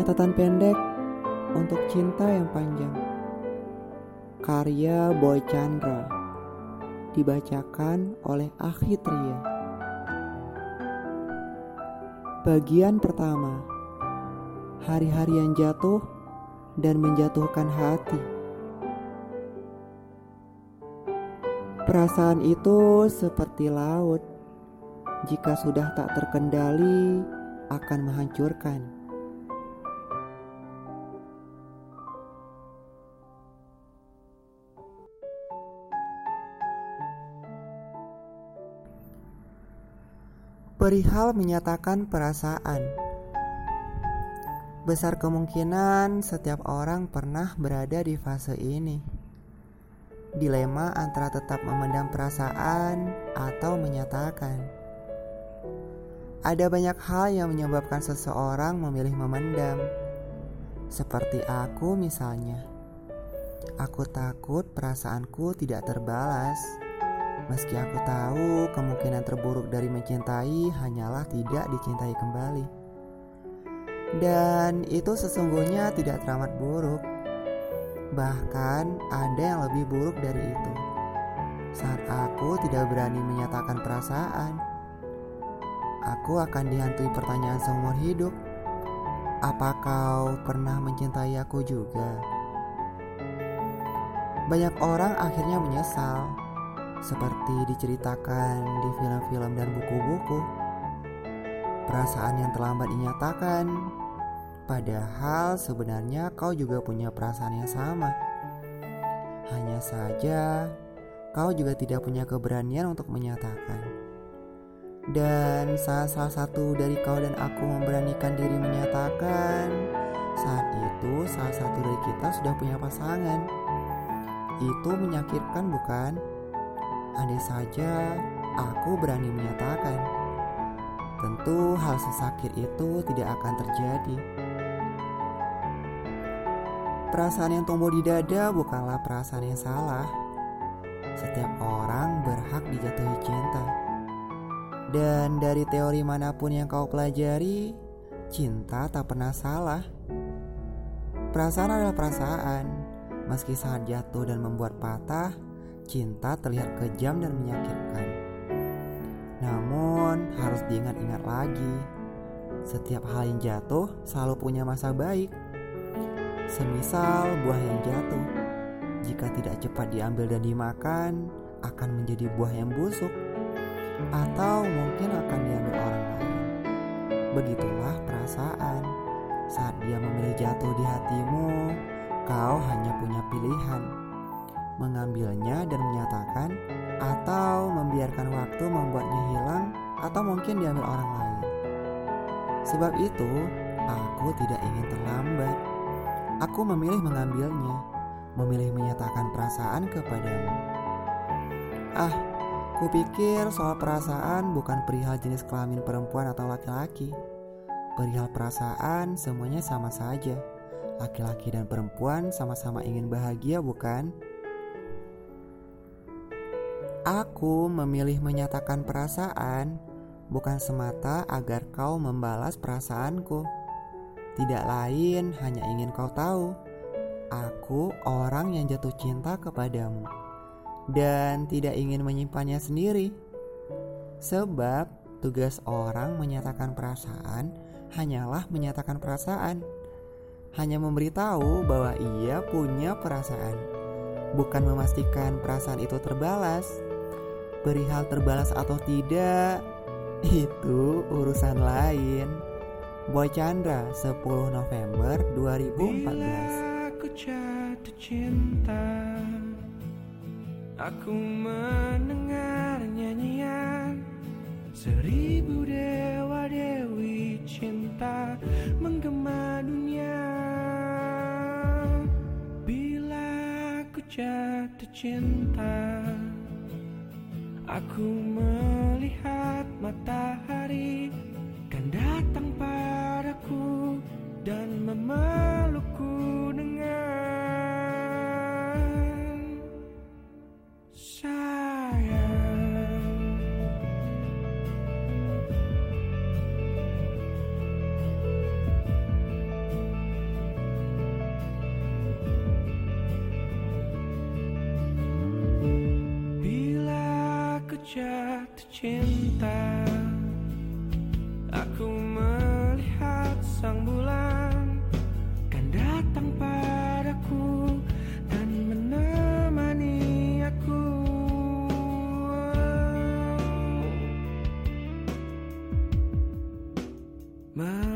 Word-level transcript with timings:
Catatan 0.00 0.32
pendek 0.32 0.78
untuk 1.52 1.76
cinta 1.92 2.24
yang 2.24 2.48
panjang. 2.56 2.96
Karya 4.40 5.12
Boy 5.12 5.44
Chandra 5.44 6.08
dibacakan 7.12 8.16
oleh 8.24 8.48
Akhi 8.56 8.96
Tria. 8.96 9.38
Bagian 12.48 12.96
pertama. 12.96 13.60
Hari-hari 14.88 15.36
yang 15.36 15.52
jatuh 15.52 16.00
dan 16.80 16.96
menjatuhkan 16.96 17.68
hati. 17.68 18.20
Perasaan 21.84 22.40
itu 22.40 23.04
seperti 23.12 23.68
laut. 23.68 24.24
Jika 25.28 25.60
sudah 25.60 25.92
tak 25.92 26.16
terkendali, 26.16 27.20
akan 27.68 28.00
menghancurkan. 28.08 28.99
Perihal 40.80 41.36
menyatakan 41.36 42.08
perasaan. 42.08 42.80
Besar 44.88 45.20
kemungkinan 45.20 46.24
setiap 46.24 46.64
orang 46.64 47.04
pernah 47.04 47.52
berada 47.60 48.00
di 48.00 48.16
fase 48.16 48.56
ini. 48.56 48.96
Dilema 50.32 50.88
antara 50.96 51.28
tetap 51.28 51.60
memendam 51.68 52.08
perasaan 52.08 53.12
atau 53.36 53.76
menyatakan. 53.76 54.56
Ada 56.48 56.72
banyak 56.72 56.96
hal 56.96 57.28
yang 57.28 57.52
menyebabkan 57.52 58.00
seseorang 58.00 58.80
memilih 58.80 59.12
memendam. 59.12 59.84
Seperti 60.88 61.44
aku 61.44 61.92
misalnya. 61.92 62.56
Aku 63.76 64.08
takut 64.08 64.64
perasaanku 64.72 65.60
tidak 65.60 65.84
terbalas 65.84 66.88
Meski 67.48 67.78
aku 67.78 67.96
tahu 68.04 68.68
kemungkinan 68.74 69.24
terburuk 69.24 69.72
dari 69.72 69.88
mencintai 69.88 70.74
hanyalah 70.82 71.24
tidak 71.30 71.64
dicintai 71.72 72.12
kembali. 72.18 72.66
Dan 74.18 74.82
itu 74.90 75.14
sesungguhnya 75.14 75.94
tidak 75.94 76.20
teramat 76.26 76.50
buruk. 76.58 77.00
Bahkan 78.10 78.84
ada 79.14 79.38
yang 79.42 79.60
lebih 79.70 79.86
buruk 79.86 80.16
dari 80.18 80.50
itu. 80.50 80.72
Saat 81.70 82.02
aku 82.10 82.58
tidak 82.66 82.90
berani 82.90 83.22
menyatakan 83.22 83.78
perasaan, 83.78 84.58
aku 86.02 86.42
akan 86.42 86.66
dihantui 86.66 87.06
pertanyaan 87.14 87.62
seumur 87.62 87.94
hidup. 88.02 88.34
Apa 89.40 89.78
kau 89.80 90.36
pernah 90.42 90.82
mencintai 90.82 91.38
aku 91.38 91.62
juga? 91.62 92.18
Banyak 94.50 94.74
orang 94.82 95.14
akhirnya 95.14 95.62
menyesal 95.62 96.26
seperti 97.00 97.64
diceritakan 97.72 98.60
di 98.60 98.90
film-film 99.00 99.52
dan 99.56 99.68
buku-buku. 99.72 100.38
Perasaan 101.88 102.38
yang 102.38 102.52
terlambat 102.54 102.88
dinyatakan, 102.92 103.66
padahal 104.68 105.58
sebenarnya 105.58 106.30
kau 106.36 106.54
juga 106.54 106.78
punya 106.84 107.10
perasaan 107.10 107.64
yang 107.64 107.70
sama. 107.70 108.12
Hanya 109.50 109.82
saja, 109.82 110.70
kau 111.34 111.50
juga 111.50 111.74
tidak 111.74 112.06
punya 112.06 112.22
keberanian 112.22 112.94
untuk 112.94 113.10
menyatakan. 113.10 113.82
Dan 115.10 115.74
saat 115.74 116.14
salah 116.14 116.30
satu 116.30 116.78
dari 116.78 116.94
kau 117.02 117.18
dan 117.18 117.34
aku 117.34 117.64
memberanikan 117.66 118.38
diri 118.38 118.54
menyatakan, 118.54 119.66
saat 120.38 120.66
itu 120.76 121.26
salah 121.26 121.54
satu 121.56 121.78
dari 121.82 121.98
kita 122.06 122.28
sudah 122.38 122.52
punya 122.54 122.76
pasangan. 122.78 123.40
Itu 124.60 124.90
menyakitkan, 124.94 125.66
bukan? 125.66 126.29
Andai 127.20 127.36
saja 127.36 128.16
aku 128.56 128.96
berani 128.96 129.28
menyatakan, 129.28 130.00
tentu 131.20 131.76
hal 131.76 132.00
sesakit 132.00 132.48
itu 132.56 133.04
tidak 133.12 133.36
akan 133.36 133.54
terjadi. 133.60 134.16
Perasaan 137.12 137.60
yang 137.60 137.68
tumbuh 137.68 137.92
di 137.92 138.00
dada 138.00 138.48
bukanlah 138.48 139.04
perasaan 139.04 139.44
yang 139.44 139.60
salah. 139.60 140.08
Setiap 141.12 141.60
orang 141.60 142.24
berhak 142.24 142.64
dijatuhi 142.72 143.16
cinta. 143.20 143.64
Dan 144.88 145.36
dari 145.36 145.68
teori 145.68 146.00
mana 146.00 146.32
pun 146.32 146.56
yang 146.56 146.72
kau 146.72 146.88
pelajari, 146.88 147.76
cinta 148.32 148.88
tak 148.88 149.12
pernah 149.12 149.36
salah. 149.36 149.84
Perasaan 151.36 151.68
adalah 151.68 151.92
perasaan, 151.92 152.64
meski 153.28 153.52
saat 153.52 153.84
jatuh 153.84 154.24
dan 154.24 154.40
membuat 154.40 154.80
patah, 154.80 155.49
cinta 155.90 156.38
terlihat 156.38 156.78
kejam 156.78 157.18
dan 157.18 157.34
menyakitkan. 157.34 158.06
Namun, 159.42 160.30
harus 160.38 160.62
diingat-ingat 160.70 161.22
lagi, 161.26 161.74
setiap 162.62 163.02
hal 163.10 163.26
yang 163.26 163.42
jatuh 163.42 163.90
selalu 164.06 164.38
punya 164.38 164.62
masa 164.62 164.94
baik. 164.94 165.34
Semisal 166.46 167.34
buah 167.42 167.58
yang 167.58 167.78
jatuh, 167.82 168.24
jika 169.02 169.26
tidak 169.34 169.58
cepat 169.58 169.90
diambil 169.90 170.30
dan 170.30 170.46
dimakan, 170.46 171.26
akan 171.66 171.90
menjadi 171.98 172.30
buah 172.38 172.52
yang 172.54 172.70
busuk, 172.70 173.10
atau 174.14 174.62
mungkin 174.62 175.10
akan 175.10 175.38
diambil 175.42 175.74
orang 175.74 176.04
lain. 176.06 176.34
Begitulah 177.34 177.96
perasaan 178.06 178.82
saat 179.50 179.74
dia 179.82 179.98
memilih 179.98 180.38
jatuh 180.38 180.72
di 180.78 180.84
hatimu. 180.86 181.74
Kau 182.30 182.62
hanya 182.62 182.94
punya 183.02 183.18
pilihan 183.26 183.99
mengambilnya 184.80 185.68
dan 185.68 185.78
menyatakan, 185.78 186.50
atau 187.00 187.68
membiarkan 187.68 188.28
waktu 188.32 188.64
membuatnya 188.64 189.20
hilang, 189.30 189.64
atau 190.00 190.20
mungkin 190.24 190.58
diambil 190.58 190.84
orang 190.84 191.10
lain. 191.20 191.40
Sebab 192.64 192.92
itu, 192.96 193.30
aku 193.84 194.32
tidak 194.40 194.60
ingin 194.64 194.86
terlambat. 194.88 195.56
Aku 196.40 196.64
memilih 196.64 197.00
mengambilnya, 197.04 197.76
memilih 198.36 198.72
menyatakan 198.72 199.28
perasaan 199.36 199.84
kepadamu. 199.92 200.52
Ah, 201.92 202.14
kupikir 202.80 203.44
soal 203.52 203.76
perasaan 203.76 204.56
bukan 204.56 204.80
perihal 204.88 205.20
jenis 205.20 205.44
kelamin 205.44 205.84
perempuan 205.84 206.32
atau 206.32 206.48
laki-laki. 206.48 207.12
Perihal 207.98 208.32
perasaan 208.32 209.20
semuanya 209.20 209.60
sama 209.60 209.92
saja. 209.92 210.38
Laki-laki 210.96 211.52
dan 211.52 211.68
perempuan 211.68 212.32
sama-sama 212.32 212.80
ingin 212.84 213.08
bahagia, 213.08 213.60
bukan? 213.60 214.12
Aku 217.00 217.72
memilih 217.72 218.20
menyatakan 218.20 218.84
perasaan 218.84 219.80
bukan 220.28 220.60
semata 220.60 221.24
agar 221.32 221.64
kau 221.72 221.96
membalas 221.96 222.60
perasaanku. 222.60 223.48
Tidak 224.36 224.62
lain 224.68 225.32
hanya 225.40 225.64
ingin 225.72 225.96
kau 225.96 226.12
tahu, 226.12 226.52
aku 227.32 227.88
orang 228.04 228.52
yang 228.52 228.68
jatuh 228.68 228.92
cinta 229.00 229.40
kepadamu 229.40 230.04
dan 230.92 231.48
tidak 231.48 231.72
ingin 231.72 232.04
menyimpannya 232.04 232.60
sendiri. 232.60 233.16
Sebab 234.20 234.92
tugas 235.24 235.56
orang 235.64 236.20
menyatakan 236.20 236.76
perasaan 236.76 237.48
hanyalah 237.96 238.44
menyatakan 238.52 239.00
perasaan, 239.00 239.64
hanya 240.52 240.76
memberitahu 240.76 241.64
bahwa 241.64 241.96
ia 241.96 242.44
punya 242.44 242.92
perasaan, 243.00 243.56
bukan 244.36 244.68
memastikan 244.68 245.40
perasaan 245.40 245.80
itu 245.80 245.96
terbalas 245.96 246.89
perihal 247.60 248.08
terbalas 248.08 248.52
atau 248.52 248.76
tidak 248.84 249.60
itu 250.24 251.04
urusan 251.08 251.56
lain. 251.60 252.28
Boy 253.10 253.26
Chandra 253.32 253.90
10 253.90 254.22
November 254.54 255.18
2014 255.34 255.74
Bila 255.74 256.36
aku 256.86 257.06
jatuh 257.16 257.96
cinta 257.98 259.18
Aku 260.78 261.10
mendengar 261.10 262.78
nyanyian. 262.86 263.98
Seribu 264.70 265.66
dewa 265.66 266.46
dewi 266.46 267.42
cinta 267.44 268.38
Menggema 268.78 269.64
dunia. 269.66 270.22
Bila 272.62 273.28
aku 273.82 274.00
jatuh 274.06 274.90
cinta 274.94 276.06
Aku 277.70 278.02
melihat 278.02 279.49
jatuh 307.90 308.70
cinta 308.70 309.82
Aku 311.50 311.90
melihat 311.90 313.34
sang 313.42 313.82
bulan 313.82 314.78
Kan 315.50 315.74
datang 315.74 316.30
padaku 316.38 317.82
Dan 318.30 318.46
menemani 318.70 320.38
aku 320.46 320.86
oh. 327.58 327.89